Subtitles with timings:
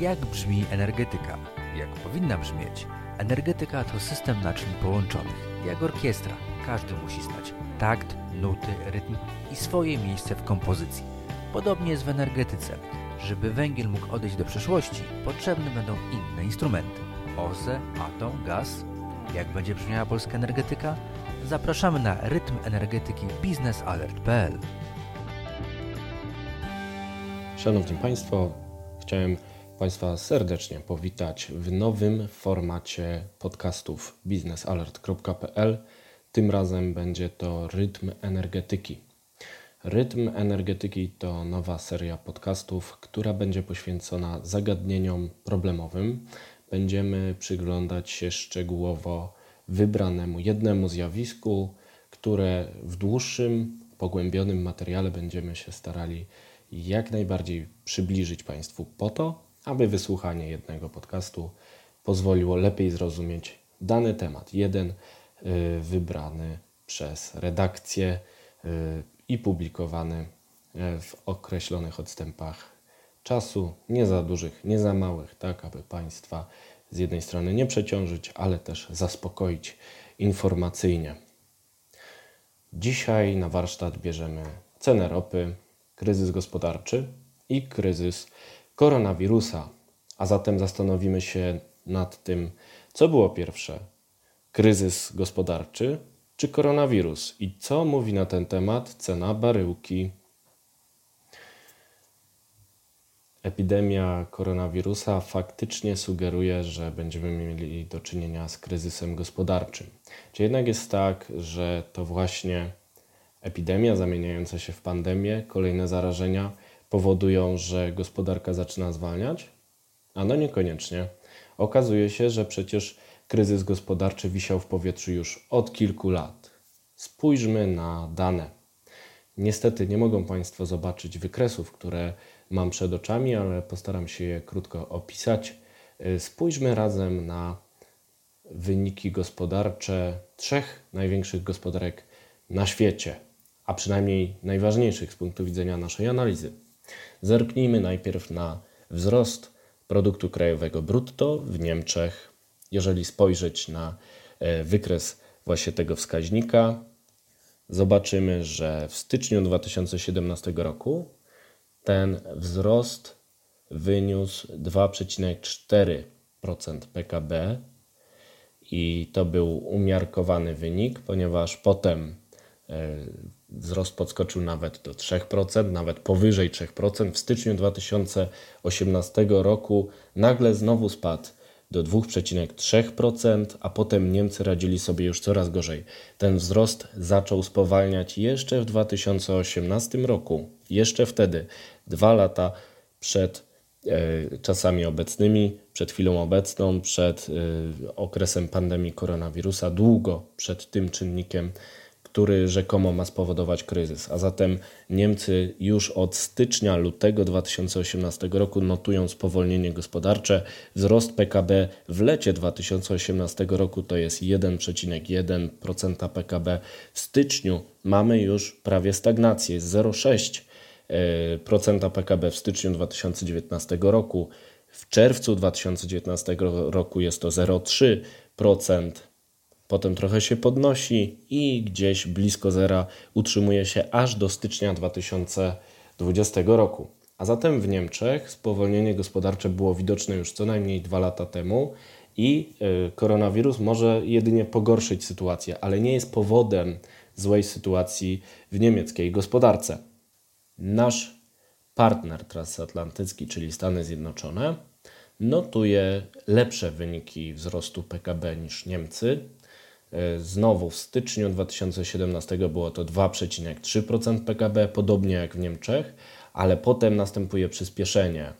[0.00, 1.38] Jak brzmi energetyka?
[1.76, 2.86] Jak powinna brzmieć?
[3.18, 6.32] Energetyka to system naczyń połączonych, jak orkiestra.
[6.66, 9.16] Każdy musi znać takt, nuty, rytm
[9.52, 11.04] i swoje miejsce w kompozycji.
[11.52, 12.78] Podobnie jest w energetyce.
[13.20, 17.00] Żeby węgiel mógł odejść do przeszłości, potrzebne będą inne instrumenty.
[17.36, 18.84] OZE, atom, gaz.
[19.34, 20.96] Jak będzie brzmiała polska energetyka?
[21.44, 24.58] Zapraszamy na rytm energetyki biznesalert.pl.
[27.56, 28.63] Szanowni Państwo,
[29.06, 29.36] chciałem
[29.78, 35.78] Państwa serdecznie powitać w nowym formacie podcastów biznesalert.pl.
[36.32, 39.00] Tym razem będzie to Rytm Energetyki.
[39.84, 46.26] Rytm Energetyki to nowa seria podcastów, która będzie poświęcona zagadnieniom problemowym.
[46.70, 49.34] Będziemy przyglądać się szczegółowo
[49.68, 51.74] wybranemu jednemu zjawisku,
[52.10, 56.26] które w dłuższym, pogłębionym materiale będziemy się starali
[56.72, 61.50] jak najbardziej przybliżyć Państwu po to, aby wysłuchanie jednego podcastu
[62.04, 64.54] pozwoliło lepiej zrozumieć dany temat.
[64.54, 64.94] Jeden y,
[65.80, 68.18] wybrany przez redakcję
[68.64, 68.68] y,
[69.28, 70.26] i publikowany
[70.96, 72.72] y, w określonych odstępach
[73.22, 76.46] czasu, nie za dużych, nie za małych, tak aby Państwa
[76.90, 79.78] z jednej strony nie przeciążyć, ale też zaspokoić
[80.18, 81.14] informacyjnie.
[82.72, 84.42] Dzisiaj na warsztat bierzemy
[84.78, 85.54] cenę ropy,
[85.94, 87.08] kryzys gospodarczy
[87.48, 88.26] i kryzys
[88.74, 89.68] koronawirusa.
[90.18, 92.50] A zatem zastanowimy się nad tym,
[92.92, 93.78] co było pierwsze:
[94.52, 95.98] kryzys gospodarczy
[96.36, 100.10] czy koronawirus i co mówi na ten temat cena baryłki.
[103.42, 109.86] Epidemia koronawirusa faktycznie sugeruje, że będziemy mieli do czynienia z kryzysem gospodarczym.
[110.32, 112.72] Czy jednak jest tak, że to właśnie
[113.44, 116.52] epidemia zamieniająca się w pandemię, kolejne zarażenia
[116.90, 119.48] powodują, że gospodarka zaczyna zwalniać?
[120.14, 121.06] A no niekoniecznie.
[121.58, 122.98] Okazuje się, że przecież
[123.28, 126.50] kryzys gospodarczy wisiał w powietrzu już od kilku lat.
[126.94, 128.50] Spójrzmy na dane.
[129.36, 132.12] Niestety nie mogą Państwo zobaczyć wykresów, które
[132.50, 135.54] mam przed oczami, ale postaram się je krótko opisać.
[136.18, 137.56] Spójrzmy razem na
[138.50, 142.04] wyniki gospodarcze trzech największych gospodarek
[142.50, 143.16] na świecie,
[143.64, 146.52] a przynajmniej najważniejszych z punktu widzenia naszej analizy.
[147.22, 148.60] Zerknijmy najpierw na
[148.90, 149.52] wzrost
[149.86, 152.32] produktu krajowego brutto w Niemczech.
[152.70, 153.96] Jeżeli spojrzeć na
[154.38, 156.84] e, wykres właśnie tego wskaźnika,
[157.68, 161.08] zobaczymy, że w styczniu 2017 roku
[161.84, 163.18] ten wzrost
[163.70, 167.60] wyniósł 2,4% PKB
[168.70, 172.16] i to był umiarkowany wynik, ponieważ potem
[172.68, 172.96] e,
[173.48, 177.12] wzrost podskoczył nawet do 3%, nawet powyżej 3%.
[177.12, 181.28] W styczniu 2018 roku nagle znowu spadł
[181.70, 185.84] do 2,3%, a potem Niemcy radzili sobie już coraz gorzej.
[186.18, 190.48] Ten wzrost zaczął spowalniać jeszcze w 2018 roku.
[190.70, 191.46] Jeszcze wtedy,
[191.86, 192.52] dwa lata
[193.00, 193.42] przed
[193.86, 197.26] e, czasami obecnymi, przed chwilą obecną, przed
[197.86, 201.52] e, okresem pandemii koronawirusa, długo przed tym czynnikiem
[202.14, 204.10] który rzekomo ma spowodować kryzys.
[204.10, 204.58] A zatem
[204.90, 210.42] Niemcy już od stycznia, lutego 2018 roku notują spowolnienie gospodarcze.
[210.74, 216.60] Wzrost PKB w lecie 2018 roku to jest 1,1% PKB.
[216.92, 224.28] W styczniu mamy już prawie stagnację, 0,6% PKB w styczniu 2019 roku.
[224.68, 226.36] W czerwcu 2019
[226.70, 228.90] roku jest to 0,3%
[229.68, 236.86] potem trochę się podnosi i gdzieś blisko zera utrzymuje się aż do stycznia 2020 roku.
[237.18, 241.72] A zatem w Niemczech spowolnienie gospodarcze było widoczne już co najmniej dwa lata temu
[242.16, 242.54] i
[242.88, 246.78] y, koronawirus może jedynie pogorszyć sytuację, ale nie jest powodem
[247.14, 249.78] złej sytuacji w niemieckiej gospodarce.
[250.58, 251.20] Nasz
[251.74, 254.56] partner transatlantycki, czyli Stany Zjednoczone,
[255.20, 259.28] notuje lepsze wyniki wzrostu PKB niż Niemcy.
[259.92, 265.94] E, znowu w styczniu 2017 było to 2,3% PKB, podobnie jak w Niemczech,
[266.32, 268.32] ale potem następuje przyspieszenie.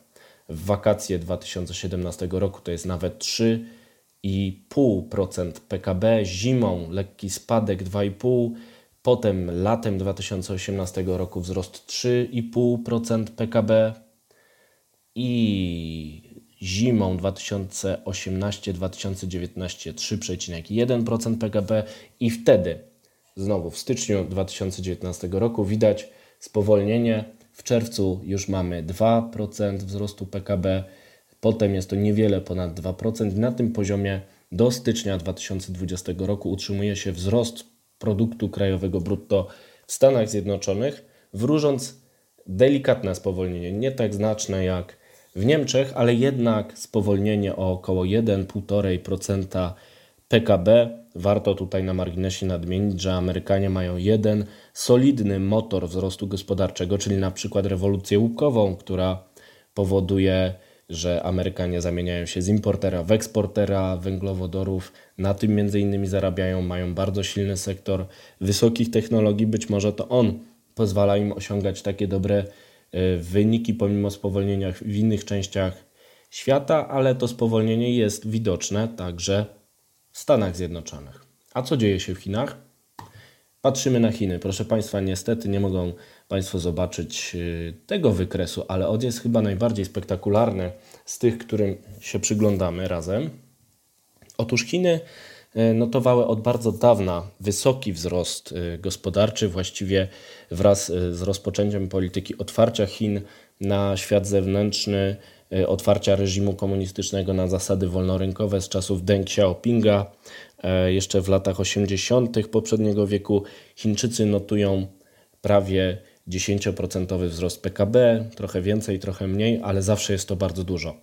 [0.49, 8.51] W wakacje 2017 roku to jest nawet 3,5% PKB, zimą lekki spadek 2,5%,
[9.01, 13.93] potem latem 2018 roku wzrost 3,5% PKB
[15.15, 16.24] i
[16.61, 21.83] zimą 2018-2019 3,1% PKB
[22.19, 22.79] i wtedy,
[23.35, 26.09] znowu w styczniu 2019 roku, widać
[26.39, 27.25] spowolnienie
[27.55, 30.83] W czerwcu już mamy 2% wzrostu PKB,
[31.39, 33.37] potem jest to niewiele ponad 2%.
[33.37, 37.65] Na tym poziomie do stycznia 2020 roku utrzymuje się wzrost
[37.99, 39.47] produktu krajowego brutto
[39.87, 42.01] w Stanach Zjednoczonych, wróżąc
[42.47, 44.97] delikatne spowolnienie, nie tak znaczne jak
[45.35, 49.73] w Niemczech, ale jednak spowolnienie o około 1-1,5%
[50.27, 50.89] PKB.
[51.15, 57.31] Warto tutaj na marginesie nadmienić, że Amerykanie mają jeden solidny motor wzrostu gospodarczego, czyli na
[57.31, 59.23] przykład rewolucję łupkową, która
[59.73, 60.53] powoduje,
[60.89, 64.91] że Amerykanie zamieniają się z importera w eksportera węglowodorów.
[65.17, 68.05] Na tym między innymi zarabiają, mają bardzo silny sektor
[68.41, 69.47] wysokich technologii.
[69.47, 70.39] Być może to on
[70.75, 72.43] pozwala im osiągać takie dobre
[73.19, 75.85] wyniki pomimo spowolnienia w innych częściach
[76.29, 79.45] świata, ale to spowolnienie jest widoczne także
[80.11, 81.25] w Stanach Zjednoczonych.
[81.53, 82.57] A co dzieje się w Chinach?
[83.61, 84.39] Patrzymy na Chiny.
[84.39, 85.93] Proszę Państwa, niestety nie mogą
[86.27, 90.71] Państwo zobaczyć y, tego wykresu, ale on jest chyba najbardziej spektakularny
[91.05, 93.29] z tych, którym się przyglądamy razem.
[94.37, 94.99] Otóż Chiny
[95.73, 100.07] notowały od bardzo dawna wysoki wzrost y, gospodarczy, właściwie
[100.51, 103.21] wraz z rozpoczęciem polityki otwarcia Chin
[103.61, 105.15] na świat zewnętrzny
[105.53, 110.11] E, otwarcia reżimu komunistycznego na zasady wolnorynkowe z czasów Deng Xiaopinga.
[110.63, 112.47] E, jeszcze w latach 80.
[112.47, 113.43] poprzedniego wieku
[113.75, 114.87] Chińczycy notują
[115.41, 120.97] prawie 10% wzrost PKB, trochę więcej, trochę mniej, ale zawsze jest to bardzo dużo.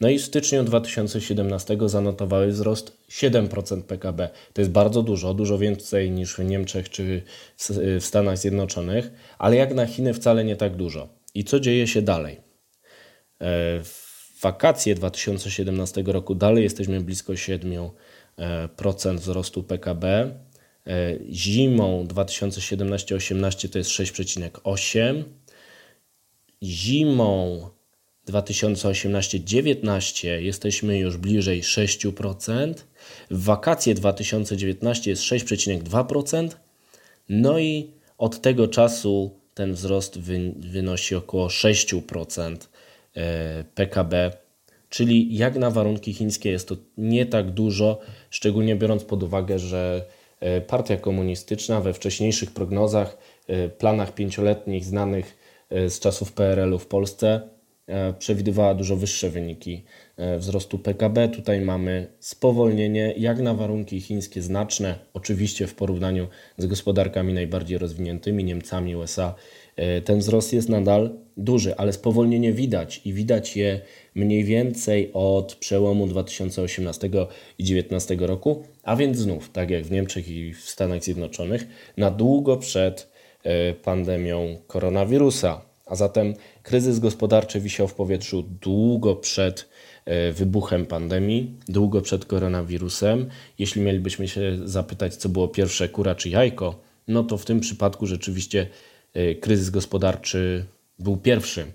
[0.00, 4.28] No i w styczniu 2017 zanotowały wzrost 7% PKB.
[4.52, 7.22] To jest bardzo dużo, dużo więcej niż w Niemczech czy
[8.00, 11.08] w Stanach Zjednoczonych, ale jak na Chiny wcale nie tak dużo.
[11.34, 12.36] I co dzieje się dalej?
[12.36, 12.40] E,
[13.84, 17.90] w wakacje 2017 roku dalej jesteśmy blisko 7%
[19.10, 20.34] e, wzrostu PKB.
[20.88, 25.22] E, zimą 2017-18 to jest 6,8.
[26.62, 27.68] Zimą
[28.28, 32.74] 2018-19 jesteśmy już bliżej 6%.
[33.30, 36.48] W wakacje 2019 jest 6,2%.
[37.28, 40.18] No i od tego czasu ten wzrost
[40.56, 42.56] wynosi około 6%.
[43.16, 44.32] E, PKB,
[44.88, 48.00] czyli jak na warunki chińskie jest to nie tak dużo,
[48.30, 50.17] szczególnie biorąc pod uwagę, że e,
[50.66, 55.38] partia komunistyczna we wcześniejszych prognozach, e, planach pięcioletnich znanych
[55.70, 57.40] z czasów PRL-u w Polsce
[58.18, 59.84] przewidywała dużo wyższe wyniki
[60.38, 61.28] wzrostu PKB.
[61.28, 68.44] Tutaj mamy spowolnienie, jak na warunki chińskie, znaczne, oczywiście w porównaniu z gospodarkami najbardziej rozwiniętymi,
[68.44, 69.67] Niemcami, USA E,
[70.04, 73.80] ten wzrost jest nadal duży, ale spowolnienie widać i widać je
[74.14, 80.28] mniej więcej od przełomu 2018 i 2019 roku, a więc znów, tak jak w Niemczech
[80.28, 81.66] i w Stanach Zjednoczonych,
[81.96, 83.08] na długo przed
[83.42, 85.60] e, pandemią koronawirusa.
[85.86, 89.68] A zatem kryzys gospodarczy wisiał w powietrzu długo przed
[90.04, 93.28] e, wybuchem pandemii, długo przed koronawirusem.
[93.58, 98.06] Jeśli mielibyśmy się zapytać, co było pierwsze, kura czy jajko, no to w tym przypadku
[98.06, 98.87] rzeczywiście E,
[99.40, 100.66] kryzys gospodarczy
[100.98, 101.66] był pierwszy.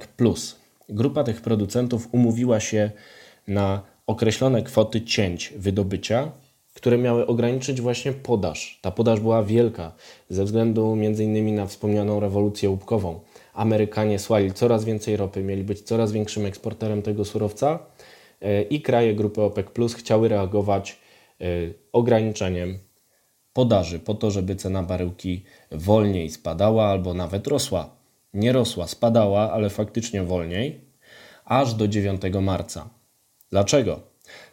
[0.91, 2.91] Grupa tych producentów umówiła się
[3.49, 6.33] na określone kwoty cięć wydobycia,
[6.75, 8.79] które miały ograniczyć właśnie podaż.
[8.83, 9.93] Ta podaż była wielka
[10.29, 11.55] ze względu m.in.
[11.55, 13.21] na wspomnianą rewolucję łupkową.
[13.55, 17.79] Amerykanie słali coraz więcej ropy, mieli być coraz większym eksporterem tego surowca
[18.71, 20.99] i kraje grupy OPEC Plus chciały reagować
[21.41, 21.45] e,
[21.93, 22.79] ograniczeniem
[23.53, 28.00] podaży po to, żeby cena baryłki wolniej spadała albo nawet rosła.
[28.35, 30.85] Nie rosła, spadała, ale faktycznie wolniej,
[31.45, 32.91] aż do 9 marca.
[33.51, 34.01] Dlaczego?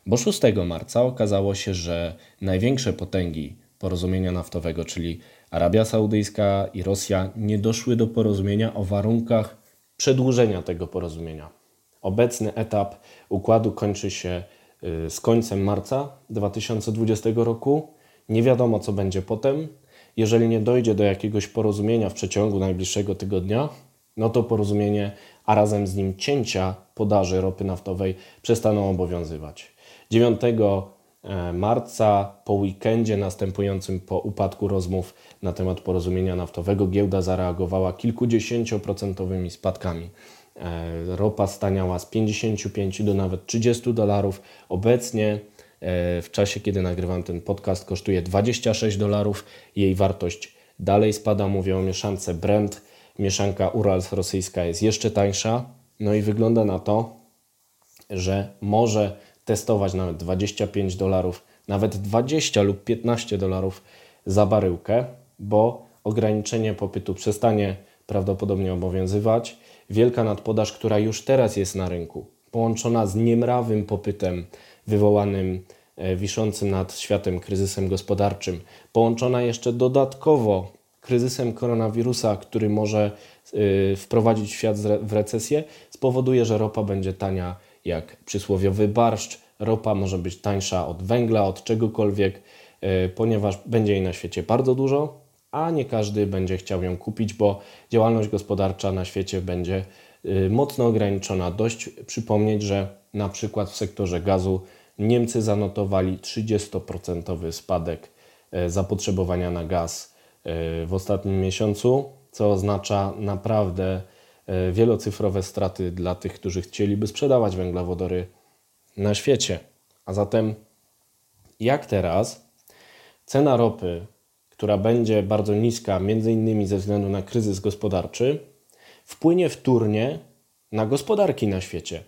[0.05, 5.19] Bo 6 marca okazało się, że największe potęgi porozumienia naftowego, czyli
[5.51, 9.57] Arabia Saudyjska i Rosja, nie doszły do porozumienia o warunkach
[9.97, 11.49] przedłużenia tego porozumienia.
[12.01, 12.95] Obecny etap
[13.29, 14.43] układu kończy się
[14.83, 17.93] y, z końcem marca 2020 roku.
[18.29, 19.67] Nie wiadomo, co będzie potem.
[20.17, 23.69] Jeżeli nie dojdzie do jakiegoś porozumienia w przeciągu najbliższego tygodnia,
[24.17, 25.11] no to porozumienie,
[25.45, 29.75] a razem z nim cięcia podaży ropy naftowej przestaną obowiązywać.
[30.09, 37.93] 9 e, marca, po weekendzie następującym po upadku rozmów na temat porozumienia naftowego, giełda zareagowała
[37.93, 40.09] kilkudziesięcioprocentowymi spadkami.
[40.55, 44.41] E, ropa staniała z 55 do nawet 30 dolarów.
[44.69, 45.39] Obecnie
[45.81, 49.45] w czasie, kiedy nagrywam ten podcast, kosztuje 26 dolarów.
[49.75, 51.47] Jej wartość dalej spada.
[51.47, 52.81] Mówię o mieszance Brent.
[53.19, 55.65] Mieszanka Urals rosyjska jest jeszcze tańsza.
[55.99, 57.15] No i wygląda na to,
[58.09, 63.83] że może testować nawet 25 dolarów, nawet 20 lub 15 dolarów
[64.25, 65.05] za baryłkę,
[65.39, 69.57] bo ograniczenie popytu przestanie prawdopodobnie obowiązywać
[69.89, 74.45] wielka nadpodaż, która już teraz jest na rynku, połączona z niemrawym popytem
[74.87, 75.63] wywołanym
[75.95, 78.59] e, wiszącym nad światem kryzysem gospodarczym,
[78.91, 80.77] połączona jeszcze dodatkowo
[81.07, 83.11] kryzysem koronawirusa, który może
[83.53, 89.39] y, wprowadzić świat w recesję, spowoduje, że ropa będzie tania jak przysłowiowy barszcz.
[89.59, 92.41] Ropa może być tańsza od węgla, od czegokolwiek,
[93.05, 97.33] y, ponieważ będzie jej na świecie bardzo dużo, a nie każdy będzie chciał ją kupić,
[97.33, 99.85] bo działalność gospodarcza na świecie będzie
[100.49, 101.51] mocno ograniczona.
[101.51, 104.61] Dość przypomnieć, że na przykład w sektorze gazu
[104.99, 108.09] Niemcy zanotowali 30% spadek
[108.51, 110.13] e, zapotrzebowania na gaz
[110.43, 114.01] e, w ostatnim miesiącu, co oznacza naprawdę
[114.45, 118.27] e, wielocyfrowe straty dla tych, którzy chcieliby sprzedawać węglowodory
[118.97, 119.59] na świecie.
[120.05, 120.55] A zatem,
[121.59, 122.49] jak teraz
[123.25, 124.05] cena ropy,
[124.49, 128.39] która będzie bardzo niska, między innymi ze względu na kryzys gospodarczy,
[129.05, 130.19] wpłynie wtórnie
[130.71, 132.03] na gospodarki na świecie.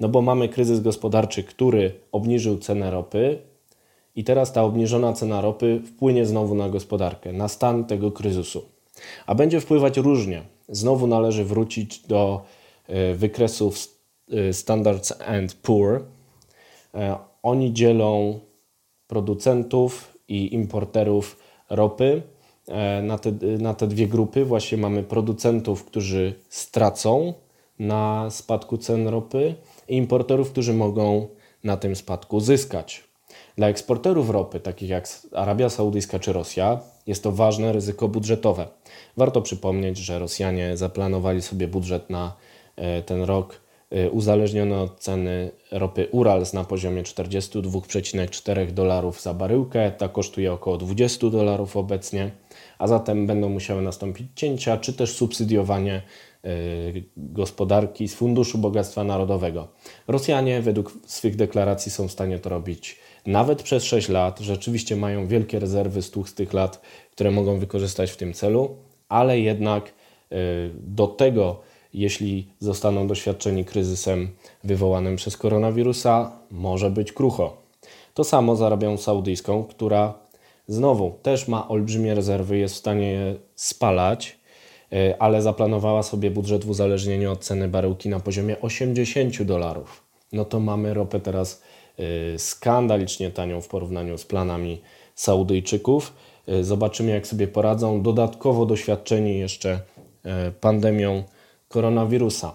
[0.00, 3.50] No bo mamy kryzys gospodarczy, który obniżył cenę ropy,
[4.16, 8.62] i teraz ta obniżona cena ropy wpłynie znowu na gospodarkę, na stan tego kryzysu.
[9.26, 10.42] A będzie wpływać różnie.
[10.68, 12.42] Znowu należy wrócić do
[12.86, 13.76] e, wykresów
[14.30, 16.04] e, Standards and Poor.
[16.94, 18.40] E, oni dzielą
[19.06, 21.36] producentów i importerów
[21.70, 22.22] ropy
[23.02, 24.44] na te, na te dwie grupy.
[24.44, 27.34] Właśnie mamy producentów, którzy stracą
[27.78, 29.54] na spadku cen ropy
[29.90, 31.28] i importerów, którzy mogą
[31.64, 33.04] na tym spadku zyskać.
[33.56, 38.66] Dla eksporterów ropy, takich jak Arabia Saudyjska czy Rosja, jest to ważne ryzyko budżetowe.
[39.16, 42.36] Warto przypomnieć, że Rosjanie zaplanowali sobie budżet na
[42.76, 49.90] e, ten rok e, uzależniony od ceny ropy Urals na poziomie 42,4 dolarów za baryłkę.
[49.90, 52.30] Ta kosztuje około 20 dolarów obecnie,
[52.78, 56.02] a zatem będą musiały nastąpić cięcia czy też subsydiowanie
[57.16, 59.68] gospodarki z Funduszu Bogactwa Narodowego.
[60.08, 64.40] Rosjanie według swych deklaracji są w stanie to robić nawet przez 6 lat.
[64.40, 66.80] Rzeczywiście mają wielkie rezerwy z tłustych lat,
[67.12, 68.76] które mogą wykorzystać w tym celu,
[69.08, 69.88] ale jednak
[70.32, 70.36] y,
[70.74, 71.60] do tego,
[71.94, 74.28] jeśli zostaną doświadczeni kryzysem
[74.64, 77.56] wywołanym przez koronawirusa, może być krucho.
[78.14, 80.14] To samo z Arabią Saudyjską, która
[80.68, 84.39] znowu też ma olbrzymie rezerwy, jest w stanie je spalać
[85.18, 90.04] ale zaplanowała sobie budżet w uzależnieniu od ceny baryłki na poziomie 80 dolarów.
[90.32, 91.62] No to mamy ropę teraz
[91.98, 94.80] e, skandalicznie tanią w porównaniu z planami
[95.14, 96.12] Saudyjczyków.
[96.46, 98.02] E, zobaczymy, jak sobie poradzą.
[98.02, 99.80] Dodatkowo doświadczeni jeszcze
[100.60, 101.24] pandemią
[101.68, 102.52] koronawirusa.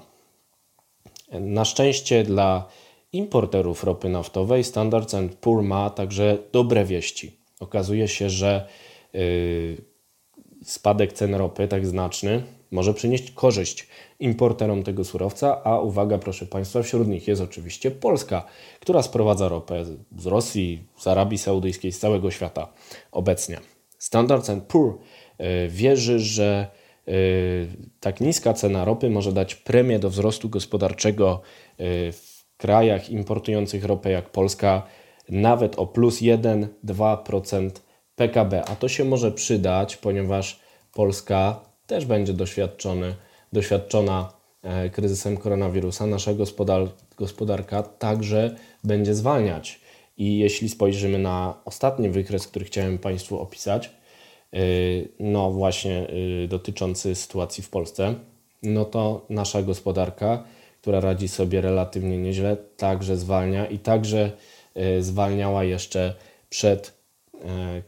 [1.32, 2.67] Na szczęście dla
[3.13, 7.38] importerów ropy naftowej Standards Poor ma także dobre wieści.
[7.60, 8.67] Okazuje się, że
[10.65, 13.88] spadek cen ropy tak znaczny może przynieść korzyść
[14.19, 18.45] importerom tego surowca, a uwaga, proszę Państwa, wśród nich jest oczywiście Polska,
[18.80, 19.86] która sprowadza ropę
[20.17, 22.73] z Rosji, z Arabii Saudyjskiej, z całego świata
[23.12, 23.60] obecnie.
[23.97, 24.97] Standard Poor
[25.38, 26.67] e, wierzy, że
[27.08, 27.12] e,
[27.99, 31.41] tak niska cena ropy może dać premię do wzrostu gospodarczego
[31.78, 34.84] e, w krajach importujących ropę jak Polska
[35.30, 37.69] nawet o plus 1-2%
[38.15, 40.60] PKB, a to się może przydać, ponieważ
[40.93, 43.15] Polska też będzie doświadczony,
[43.54, 46.06] doświadczona e, kryzysem koronawirusa.
[46.06, 49.80] Nasza gospodar gospodarka także będzie zwalniać.
[50.17, 53.89] I jeśli spojrzymy na ostatni wykres, który chciałem Państwu opisać,
[54.54, 54.60] e,
[55.19, 56.08] no właśnie
[56.43, 58.15] e, dotyczący sytuacji w Polsce,
[58.63, 60.43] no to nasza gospodarka,
[60.82, 64.32] która radzi sobie relatywnie nieźle, także zwalnia i także
[64.99, 66.15] zwalniała jeszcze
[66.49, 66.93] przed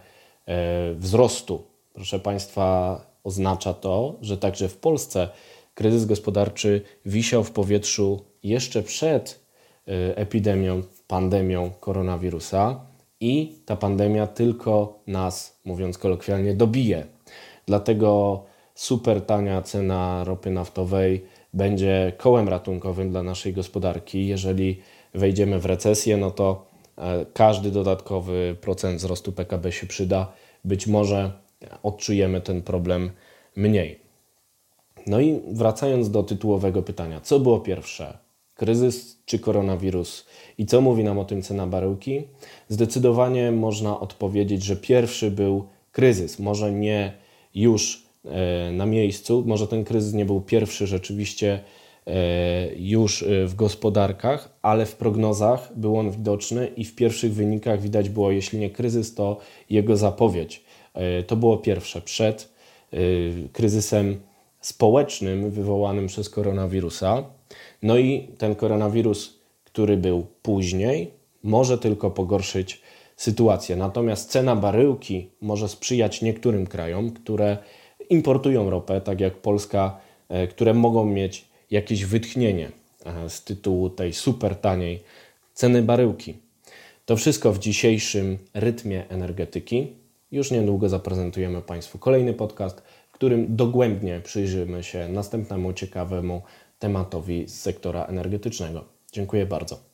[0.93, 1.63] wzrostu.
[1.93, 5.29] Proszę Państwa, oznacza to, że także w Polsce
[5.73, 9.45] kryzys gospodarczy wisiał w powietrzu jeszcze przed
[9.87, 12.85] e, epidemią, pandemią koronawirusa
[13.19, 17.05] i ta pandemia tylko nas, mówiąc kolokwialnie, dobije.
[17.65, 18.43] Dlatego
[18.75, 24.27] super tania cena ropy naftowej będzie kołem ratunkowym dla naszej gospodarki.
[24.27, 24.81] Jeżeli
[25.13, 30.33] wejdziemy w recesję, no to e, każdy dodatkowy procent wzrostu PKB się przyda.
[30.65, 31.31] Być może
[31.83, 33.11] odczujemy ten problem
[33.55, 34.02] mniej.
[35.07, 38.17] No i wracając do tytułowego pytania, co było pierwsze?
[38.55, 40.25] Kryzys czy koronawirus?
[40.57, 42.21] I co mówi nam o tym cena baryłki?
[42.69, 46.39] Zdecydowanie można odpowiedzieć, że pierwszy był kryzys.
[46.39, 47.13] Może nie
[47.55, 51.59] już e, na miejscu, może ten kryzys nie był pierwszy rzeczywiście
[52.77, 58.31] już w gospodarkach, ale w prognozach był on widoczny i w pierwszych wynikach widać było,
[58.31, 59.37] jeśli nie kryzys, to
[59.69, 60.63] jego zapowiedź.
[61.27, 62.53] To było pierwsze przed
[63.53, 64.19] kryzysem
[64.65, 67.23] społecznym wywołanym przez koronawirusa.
[67.81, 71.11] No i ten koronawirus, który był później,
[71.43, 72.81] może tylko pogorszyć
[73.17, 73.75] sytuację.
[73.75, 77.57] Natomiast cena baryłki może sprzyjać niektórym krajom, które
[78.09, 79.97] importują ropę, tak jak Polska,
[80.29, 82.71] e, które mogą mieć jakieś wytchnienie
[83.05, 85.03] e, z tytułu tej super taniej
[85.53, 86.33] ceny baryłki.
[87.05, 89.87] To wszystko w dzisiejszym rytmie energetyki.
[90.31, 96.41] Już niedługo zaprezentujemy Państwu kolejny podcast, którym dogłębnie przyjrzymy się następnemu ciekawemu
[96.79, 98.85] tematowi z sektora energetycznego.
[99.11, 99.92] Dziękuję bardzo.